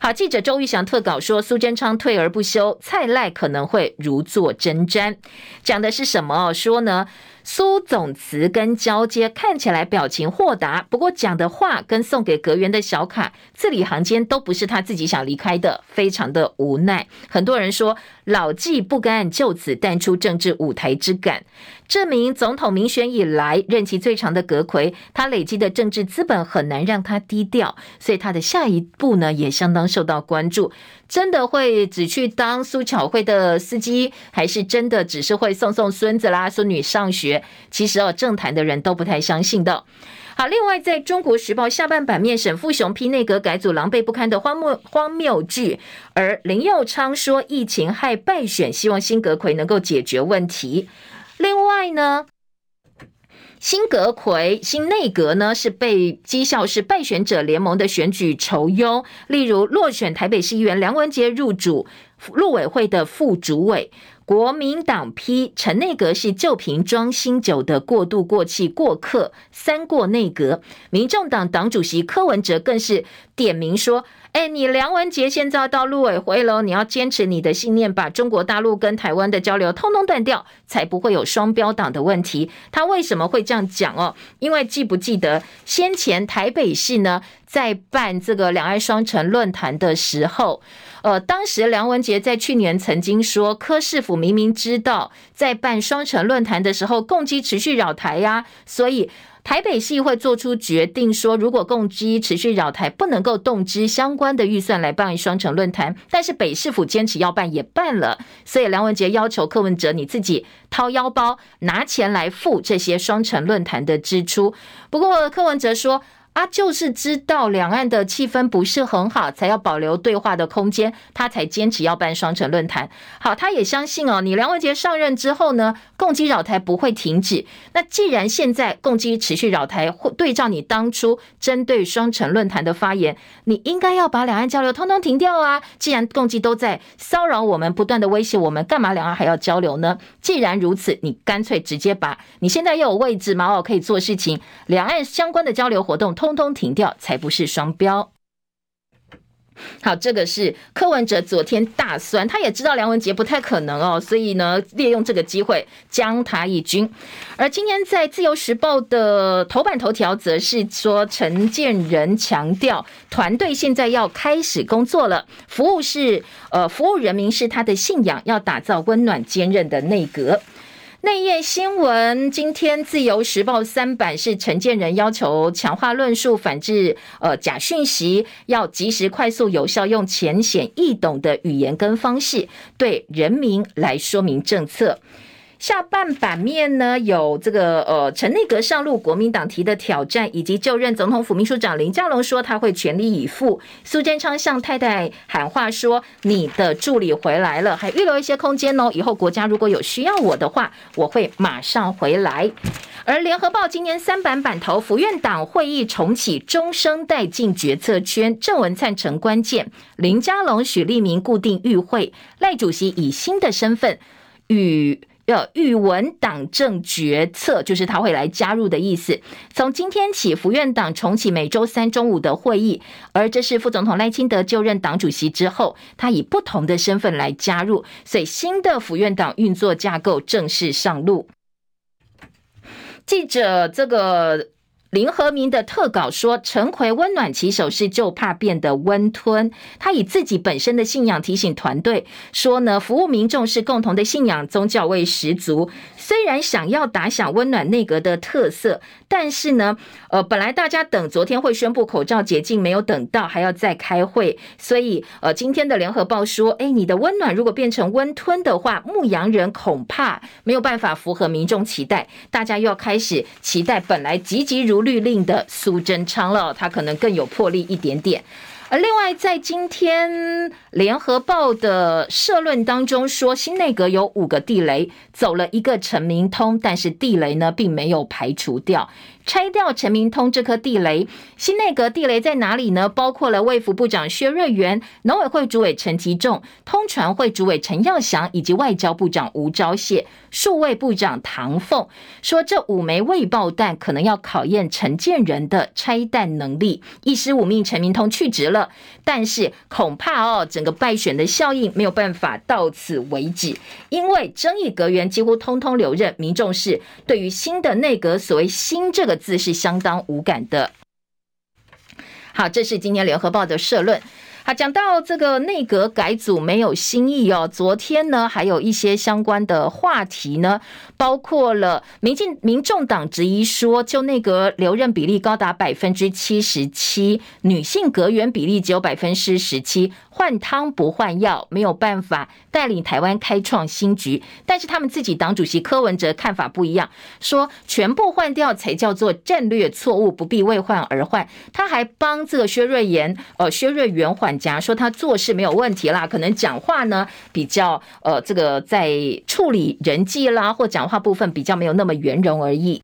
[0.00, 5.16] 好，记者周玉祥特稿说，苏贞昌退而不休，蔡赖可能会如坐针毡，
[5.64, 6.52] 讲的是什么？
[6.54, 7.06] 说呢？
[7.42, 17.06] 苏总辞跟交接看起来表情豁达，不过讲的话跟送给阁员的小卡字里行间都不是他自己想离开的，非常的无奈。
[17.28, 21.42] 很多人说老纪不甘就此淡出政治舞台之感。
[21.88, 30.70] 这名总统民选以来任期最长的阁魁，他累积的政治资本很难让他低调，所以他的下一步呢也相当受到关注。
[31.08, 37.42] 真的会只去当苏巧慧的司机，还是真的只是会送送孙子啦、孙女上学？
[37.70, 39.84] 其实哦，政坛的人都不太相信的。
[40.36, 45.80] 好，另外在中国时报下半版面，沈富雄批内阁改组狼狈不堪的荒谬荒谬剧，
[46.12, 50.86] 而林佑昌说疫情害败选，希望新阁魁能够解决问题。
[51.38, 52.26] 另外呢，
[53.60, 61.86] 新阁揆、新内阁呢是被讥笑是败选者联盟的选举酬庸，例如落选台北市议员梁文杰入主
[62.32, 63.90] 陆委会的副主委。
[64.24, 70.60] 国民党批陈内阁是旧瓶装新酒的过渡过气过客，三过内阁。
[70.90, 74.04] 民众党党主席柯文哲更是点名说
[74.38, 84.14] ：“哎，你梁文杰现在到陆委会喽，你要坚持你的信念，把中国大陆跟台湾的交流通通断掉，才不会有双标党的问题。”他为什么会这样讲哦？
[84.38, 90.62] 因为记不记得先前台北市呢，在办这个两岸双城论坛的时候？
[91.02, 99.10] 呃，当时梁文杰在去年曾经说，柯市府明明知道在办双城论坛的时候，共机持续扰台呀，所以
[99.48, 105.96] 台北市会做出决定，说如果共机持续扰台，不能够动之相关的预算来办双城论坛。
[106.10, 114.52] 但是北市府坚持要办，也办了，所以梁文杰要求柯文哲你自己掏腰包拿钱来付这些双城论坛的支出。
[114.90, 116.02] 不过柯文哲说。
[116.34, 122.88] 他就是知道两岸的气氛不是很好，才要保留对话的空间，他才坚持要办双城论坛。
[123.18, 127.44] 好，他也相信哦，你梁文杰上任之后呢，共机扰台不会停止。
[127.74, 135.60] 那既然现在共机持续扰台，或对照你当初针对双城论坛的发言，你应该要把两岸交流通通停掉啊！
[135.78, 139.98] 既然共机都在骚扰我们，不断的威胁我们，干嘛两岸还要交流呢？
[140.22, 146.14] 既然如此，你干脆直接把你现在又有位置嘛，哦，可以做事情，两岸相关的交流活动。
[146.14, 148.12] 通通停掉，才不是双标。
[149.82, 156.88] 好，这个是柯文哲昨天大酸，他也知道梁文杰不太可能哦，所以呢，利用这个机会将他一军。
[157.36, 170.40] 而今天在自由时报的头版头条，则是说陈建仁强调，团队现在要开始工作了，服务是呃，服务人民是他的信仰，要打造温暖坚韧的内阁。
[171.00, 184.98] 内页新闻，今天自由时报三版是陈建仁要求强化论述，反制呃假讯息，要及时、快速、有效，用浅显易懂的语言跟方式，对人民来说明政策。
[185.58, 193.60] 下半版面呢，有这个呃陈内阁上路，国民党提的挑战，以及就任总统府秘书长林佳龙说他会全力以赴。
[193.82, 202.50] 苏贞昌向太太喊话说：“你的助理回来了，还预留一些空间哦，以后国家如果有需要我的话，我会马上回来。”
[203.04, 213.98] 而联合报今年三版版头，府院党会议重启，中生代进决策圈，郑文灿成关键，林佳龙、许立明固定与会，赖主席以新的身份
[214.46, 215.00] 与。
[215.28, 219.20] 要预稳党政决策，就是他会来加入的意思。
[219.52, 222.80] 从今天起，府院党重启每周三中午的会议，
[223.12, 231.28] 而这是副总统赖清德就任党主席之后，他以不同的身份来加入，所以新的府院党运作架构正式上路。
[233.04, 234.48] 记者这个。
[234.90, 239.50] 林和明的特稿说：“陈奎温暖起手是，就怕变得温吞。
[239.78, 245.70] 他以自己本身的信仰提醒团队说呢，服务民众是共同的信仰，宗教味十足。”
[246.08, 249.76] 虽然想要打响温暖内阁的特色，但是呢，
[250.08, 268.22] 呃，本来大家等昨天会宣布口罩解禁，没有等到，还要再开会，所以呃，今天的联合报说，哎，你的温暖如果变成温吞的话，牧羊人恐怕没有办法符合民众期待，大家又要开始期待本来急急如律令的苏贞昌了，他可能更有魄力一点点。
[268.70, 278.90] 而另外，在今天联合报的社论当中说，新内阁有五个地雷，走了一个陈明通，但是地雷呢，并没有排除掉。
[279.28, 281.06] 拆掉陈明通这颗地雷，
[281.36, 282.88] 新内阁地雷在哪里呢？
[282.88, 291.86] 包括了卫福部长薛瑞元、农委会主委陈吉仲、通传会主委陈耀祥以及外交部长吴钊燮、数位部长唐凤，
[292.22, 296.82] 说这五枚未爆弹可能要考验陈建仁的拆弹能力。
[297.04, 298.70] 一失五命，陈明通去职了，
[299.04, 303.54] 但是恐怕哦，整个败选的效应没有办法到此为止，
[303.90, 309.17] 因为争议阁员几乎通通留任，民众是对于新的内阁所谓新这个。
[309.18, 310.72] 字是相当无感的。
[312.32, 314.00] 好，这是今天联合报的社论。
[314.48, 317.46] 好，讲到这个内阁改组没有新意哦。
[317.46, 320.58] 昨天呢，还有一些相关的话题呢，
[320.96, 329.92] 包括了民进民众党质疑说，就内阁留任比例高达百分之七十七，女性阁员比例只有百分之十七。
[330.08, 334.20] 换汤不换药，没有办法带领台湾开创新局。
[334.46, 336.88] 但是他们自己党主席柯文哲看法不一样，
[337.20, 341.28] 说全部换掉才叫做战略错误，不必为换而换。
[341.52, 348.90] 他还帮这个薛瑞妍，呃，薛瑞元缓颊，说他做事没有问题啦，可能讲话呢比较呃，这个在
[349.26, 352.82] 处理人际啦或讲话部分比较没有那么圆融而已。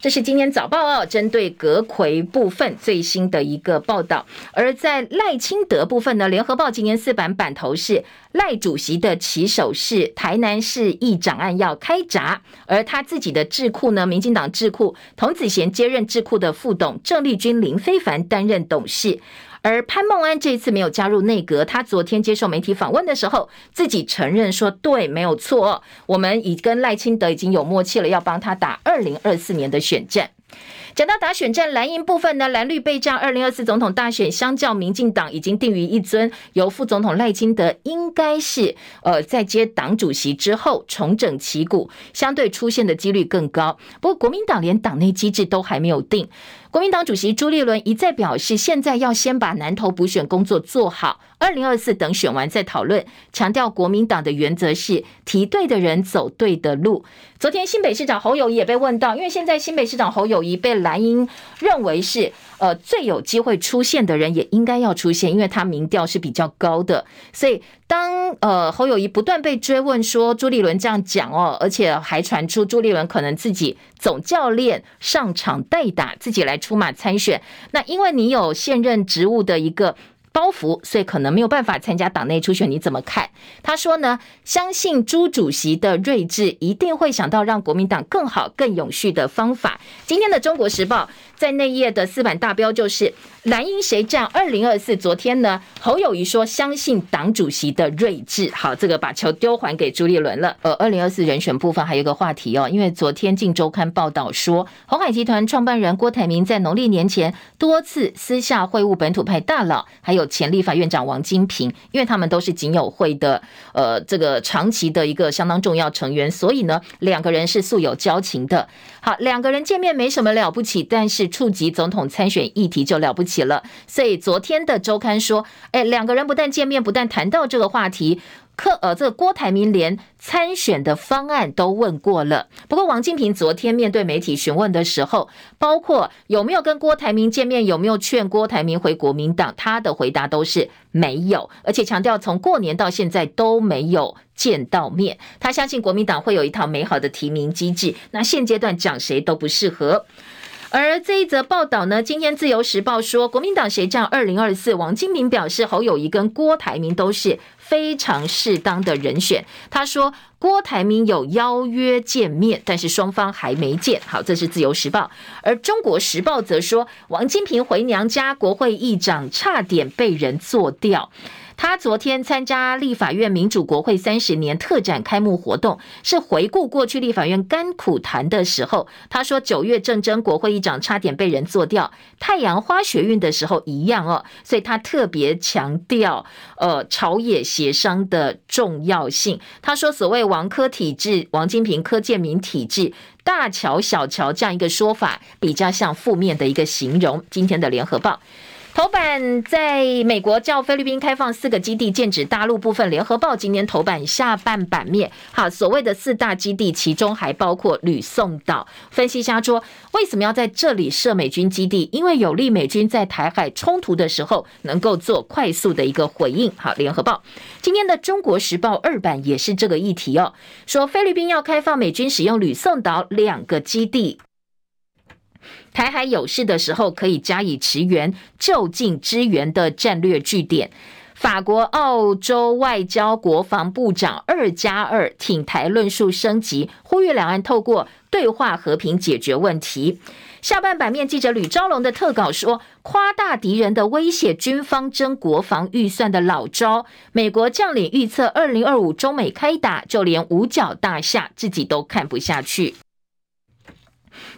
[0.00, 4.26] 这是今天早报哦，针对阁揆部分最新的一个报道。
[4.52, 19.18] 而在赖清德部分呢，联合报今年四版版头是赖主席的起手是，台南市议长案要开闸，而他自己的智库呢，民进党智库童子贤接任智库的副董，郑丽君、林非凡担任董事。
[19.64, 30.32] 而潘孟安这一次没有加入内阁，他昨天接受媒体访问的时候，自己承认说：“对，没有错，我们已跟赖清德已经有默契了，要帮他打二零二四年的选战。”
[30.94, 43.76] 讲到打选战，蓝营部分呢，蓝绿备战二零二四总统大选，相较民进党已经定于一尊，由副总统赖清德应该是呃在接党主席之后重整旗鼓，相对出现的几率更高。
[44.00, 46.28] 不过国民党连党内机制都还没有定。
[46.74, 53.06] 国民党主席朱立伦一再表示，现在要先把南投补选工作做好，二零二四等选完再讨论。
[53.32, 57.04] 强调国民党的原则是提对的人走对的路。
[57.38, 61.28] 昨天新北市长侯友宜也被问到，因为现在新北市长侯友宜被蓝营
[61.60, 67.04] 认为是呃最有机会出现的人，也应该要出现，因为他民调是比较高的。
[67.32, 76.58] 所以当呃侯友谊不断被追问说朱立伦这样讲哦，而且还传出朱立伦可能自己总教练上场代打，自己来。
[76.64, 79.94] 出马参选，那因为你有现任职务的一个
[80.34, 82.68] 包袱，所以可能没有办法参加党内初选。
[82.68, 83.30] 你怎么看？
[83.62, 89.78] 他说呢，相信朱主席的睿智，一定会想到让国民党更好、更永续的方法。
[90.04, 91.04] 今天的《中国时报》
[91.36, 93.14] 在内页的四版大标就是。
[93.44, 94.24] 蓝营谁战？
[94.32, 94.96] 二零二四。
[94.96, 98.50] 昨天呢，侯友谊说相信党主席的睿智。
[98.54, 100.56] 好，这个把球丢还给朱立伦了。
[100.62, 113.42] 呃，二零二四人选部分还有个话题哦，因为昨天《镜周刊》报道说，鸿海集团创办人郭台铭在农历年前多次私下会晤本土派大佬，还有前立法院长王金平，因为他们都是警友会的
[113.74, 118.68] 呃这个长期的一个相当重要成员，所以呢，两个人是素有交情的。
[119.02, 123.34] 好，两个人见面没什么了不起，但是触及总统参选议题就了不起。
[123.34, 128.20] 起了，所以昨天的周刊说，哎，两个人不但见面，不但谈到这个话题，
[128.56, 132.48] 可呃，这个郭台铭连参选的方案都问过了。
[132.68, 135.28] 不过王金平昨天面对媒体询问的时候，
[135.58, 145.18] 包括有没有跟郭台铭见面，有没有劝郭台铭回国民党，他的回答都是没有，而且强调从过年到现在都没有见到面。
[145.40, 150.06] 他相信国民党会有一套美好的提名机制，那现阶段讲谁都不适合。
[150.70, 154.74] 而这一则报道呢，今天自由时报说，国民党谁战二零二四？
[154.74, 159.44] 王金平表示，侯友谊跟郭台铭都是非常适当的人选。
[159.70, 164.00] 他说，郭台铭有邀约见面，但是双方还没见。
[164.06, 165.10] 好，这是自由时报。
[165.42, 171.10] 而中国时报则说，王金平回娘家，国会议长差点被人做掉。
[171.56, 178.86] 他昨天参加立法院民主国会三十年特展开幕活动，是回顾过去立法院甘苦谈的时候。
[179.08, 186.24] 他说九月政争国会议长差点被人做掉，太阳花学运的时候一样哦，所以他特别强调
[186.56, 189.40] 呃朝野协商的重要性。
[189.62, 192.92] 他说所谓王柯体制、王金平柯建铭体制、
[193.22, 197.24] 大乔小乔这样一个说法，比较像负面的一个形容。
[197.30, 198.20] 今天的联合报。
[198.74, 202.90] 头版在美国叫菲律宾开放四个基地，剑指大陆部分。
[202.90, 208.66] 联合报今年头版下半版面，好，所谓的四大基地，其中还包括吕宋岛。
[208.90, 209.62] 分析家说，
[209.92, 211.88] 为什么要在这里设美军基地？
[211.92, 216.50] 因为有利美军在台海冲突的时候能够做快速的一个回应。
[216.56, 217.22] 好，联合报
[217.62, 220.34] 今天的中国时报二版也是这个议题哦，
[220.66, 224.18] 说菲律宾要开放美军使用吕宋岛两个基地。
[225.72, 230.70] 台海有事的时候，可以加以驰援、就近支援的战略据点。
[231.14, 240.00] 法国、澳洲外交、国防部长二加二挺台论述升级，呼吁两岸透过对话和平解决问题。
[240.42, 246.84] 下半版面记者吕昭龙的特稿说，夸大敌人的威胁，军方争国防预算的老招。
[247.12, 252.74] 美国将领预测，二零二五中美开打，就连五角大厦自己都看不下去。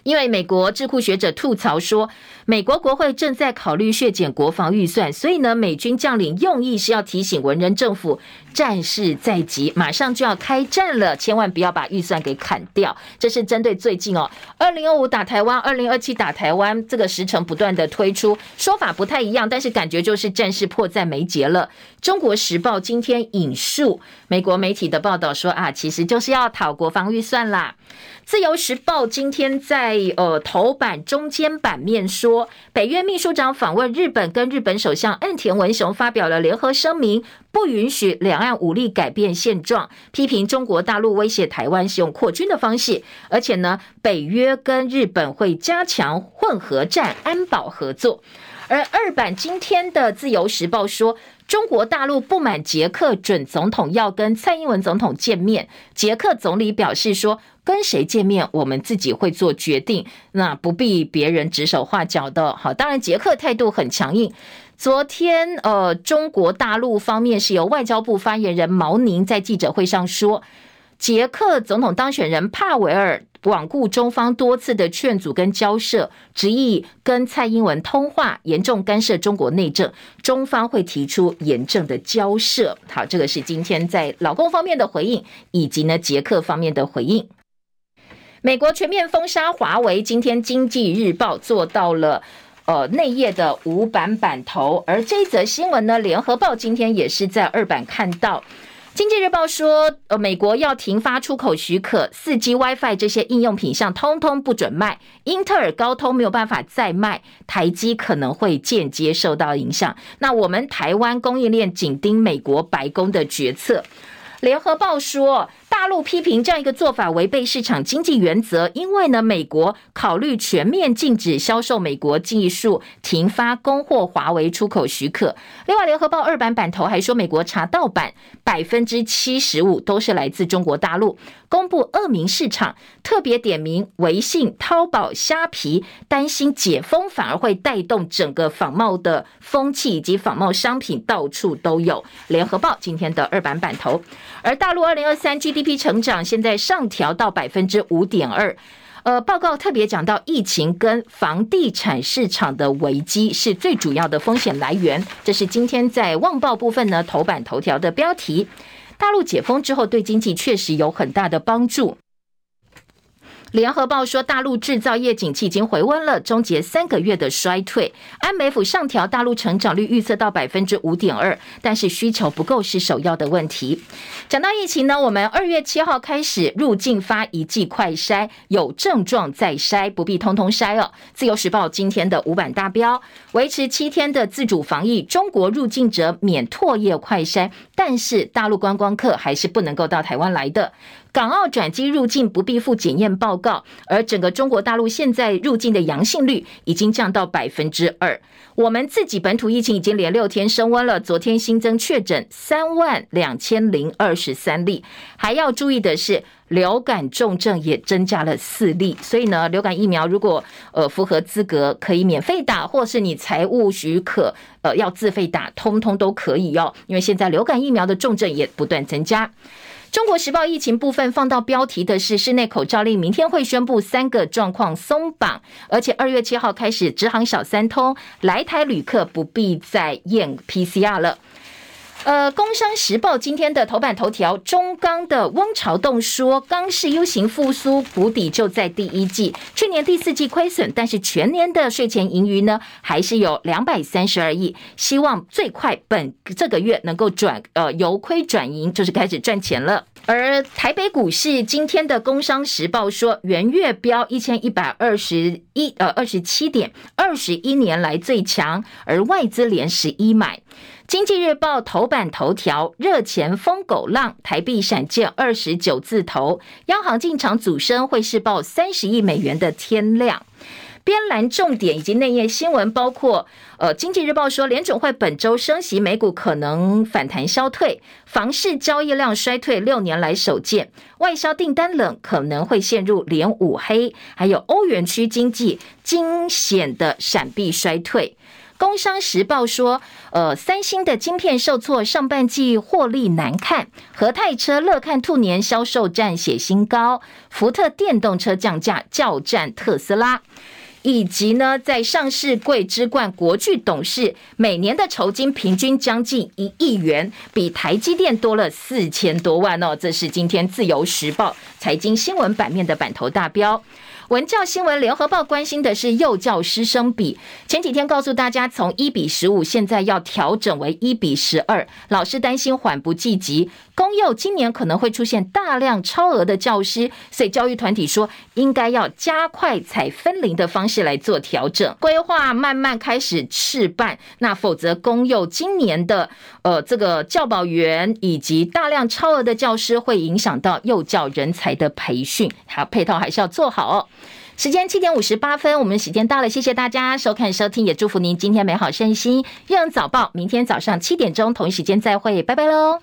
[0.07, 2.09] 因为美国智库学者吐槽说，
[2.45, 8.17] 美国国会正在考虑削减国防预算，所以呢，美军将领用意是要提醒文人政府，
[8.53, 12.95] 战事在即，马上就要开战了，千万不要把预算给砍掉。
[13.19, 21.69] 这是针对最近哦，二零二五打台湾，二零二七打台湾，这个时程不断的推出，说法不太一样，但是感觉就是战事迫在眉睫了。
[21.99, 23.99] 中国时报今天引述
[24.29, 27.75] 美国媒体的报道说啊，其实就是要讨国防预算啦。
[28.23, 48.21] 自由时报今天在呃头版中间版面说，北约秘书长访问日本，跟日本首相岸田文雄发表了联合声明，不允许两岸武力改变现状，批评中国大陆威胁台湾使用扩军的方式，而且呢，北约跟日本会加强混合战安保合作。
[48.69, 51.15] 而二版今天的自由时报说，
[51.47, 62.53] 中国大陆不满捷克准总统要跟蔡英文总统见面，捷克总理表示说，跟谁见面我们自己会做决定，那不必别人指手画脚的。
[62.57, 64.33] 好，当然捷克态度很强硬。
[64.77, 70.43] 昨天，呃，中国大陆方面是由外交部发言人毛宁在记者会上说，
[70.99, 73.23] 捷克总统当选人帕维尔。
[73.43, 82.77] 罔顾中方多次的劝阻跟交涉，执意跟蔡英文通话，严重干涉中国内政，中方会提出严正的交涉。
[82.89, 87.27] 好，这个是今天在老公方面的回应，以及呢捷克方面的回应。
[88.41, 92.21] 美国全面封杀华为，今天经济日报做到了
[92.65, 98.43] 呃内页的五版版头，而这一则新闻呢，联合报今天也是在二版看到。
[98.97, 109.95] 经济日报说，呃，美国要停发出口许可，四 G WiFi 这些应用品项通通不准卖，英特尔、高通没有办法再卖，台积可能会间接受到影响。
[110.17, 113.83] 那我们台湾供应链紧盯美国白宫的决策。
[114.39, 125.35] 联合报说，大陆批评这样一个做法违背市场经济原则，因为呢，美国考虑全面禁止销售美国技术，停发供货华为出口许可。
[125.65, 128.13] 另外，联合报二版版头还说，美国查盗版
[128.43, 131.17] 百分之七十五都是来自中国大陆，
[131.49, 142.03] 公布恶名市场，特别点名微信、淘宝、虾皮，担心解封反而会带动整个仿冒的风气以及仿冒商品到处都有。
[142.27, 144.01] 联合报今天的二版版头。
[144.41, 148.55] 而大陆二零二三 G GDP 成长现在上调到百分之五点二，
[149.01, 158.47] 呃，报告特别讲到疫情跟房地产市场的危机是最主要的风险来源，这是今天在《旺报》部分呢头版头条的标题。
[158.99, 161.97] 大陆解封之后，对经济确实有很大的帮助。
[163.57, 167.91] 联合报说，大陆制造业景气已经回温了，终结三个月的衰退。
[168.19, 173.81] 安美府上调大陆成长率预测到百分之五点二，但是需求不够是首要的问题。
[174.29, 180.91] 讲到疫情呢，我们二月七号开始入境发一剂快筛，有症状再筛，不必通通筛哦。
[181.15, 183.01] 自由时报今天的五版大标，
[183.31, 190.71] 维持七天的自主防疫，中国入境者免唾液快筛，但是大陆观光客还是不能够到台湾来的。
[191.11, 198.19] 港澳转机入境不必附检验报告，而整个中国大陆现在入境的阳性率已经降到百分之二。
[198.55, 204.83] 我们自己本土疫情已经连六天升温了，昨天新增确诊三万两千零二十三例。
[205.15, 208.97] 还要注意的是，流感重症也增加了四例。
[209.01, 214.33] 所以呢，流感疫苗如果呃符合资格可以免费打，或是你财务许可
[214.63, 216.73] 呃要自费打，通通都可以哦。
[216.87, 219.31] 因为现在流感疫苗的重症也不断增加。
[219.91, 231.17] 中国时报疫情部分放到标题的是室内口罩令，明天会宣布三个状况松绑，而且二月七号开始直航小三通，来台旅客不必再验 PCR 了。
[232.07, 249.85] 呃，工商时报今天的头版头条，中钢的翁朝栋说，钢市 U 型复苏谷底就在第一季，去年第四季亏损，但是全年的税前盈余呢，还是有两百三十二亿，希望最快本这个月能够转呃由亏转盈，就是开始赚钱了。
[250.05, 260.39] 而台北股市今天的工商时报说，元月飙一千一百二十一呃二十七点，二十一年来最强，而外资连十一买。
[260.87, 270.25] 经济日报头版头条：热钱疯狗浪，台币闪见二十九字头，央行进场阻升，会是报三十亿美元的天量。
[270.85, 273.27] 边栏重点以及内页新闻包括：
[273.57, 288.15] 呃，经济日报说联准会本周升息，美股可能反弹消退，房市交易量衰退六年来首见，外销订单冷，可能会陷入连五黑，还有欧元区经济惊险的闪避衰退。
[288.57, 289.81] 工商时报说，
[290.11, 293.67] 呃，三星的晶片受挫，上半季获利难看。
[293.93, 300.21] 和泰车、乐看兔年销售战写新高，福特电动车降价叫战特斯拉，
[300.81, 309.75] 以及呢，在上市贵之冠国巨董事每年的酬金平均将近一亿元，比台积电多了四千多万哦。
[309.75, 313.61] 这是今天自由时报财经新闻版面的版头大标。
[314.09, 323.51] 文教新闻联合报关心的是幼教师生比，前几天告诉大家从一比十五，现在要调整为一比十二，老师担心缓不济急。
[323.75, 333.99] 公幼今年可能会出现大量超额的教师，所以教育团体说应该要加快采分龄的方式来做调整，规划慢慢开始试办。
[334.19, 336.09] 那否则公幼今年的
[336.43, 343.85] 呃这个教保员以及大量超额的教师，会影响到幼教人才的培训，还有配套还是要做好哦。
[344.37, 349.25] 时间七点五十八分，我们时间到了，谢谢大家收看收听，也祝福您今天美好身心。
[349.47, 352.79] 日影早报明天早上七点钟同一时间再会，拜拜喽。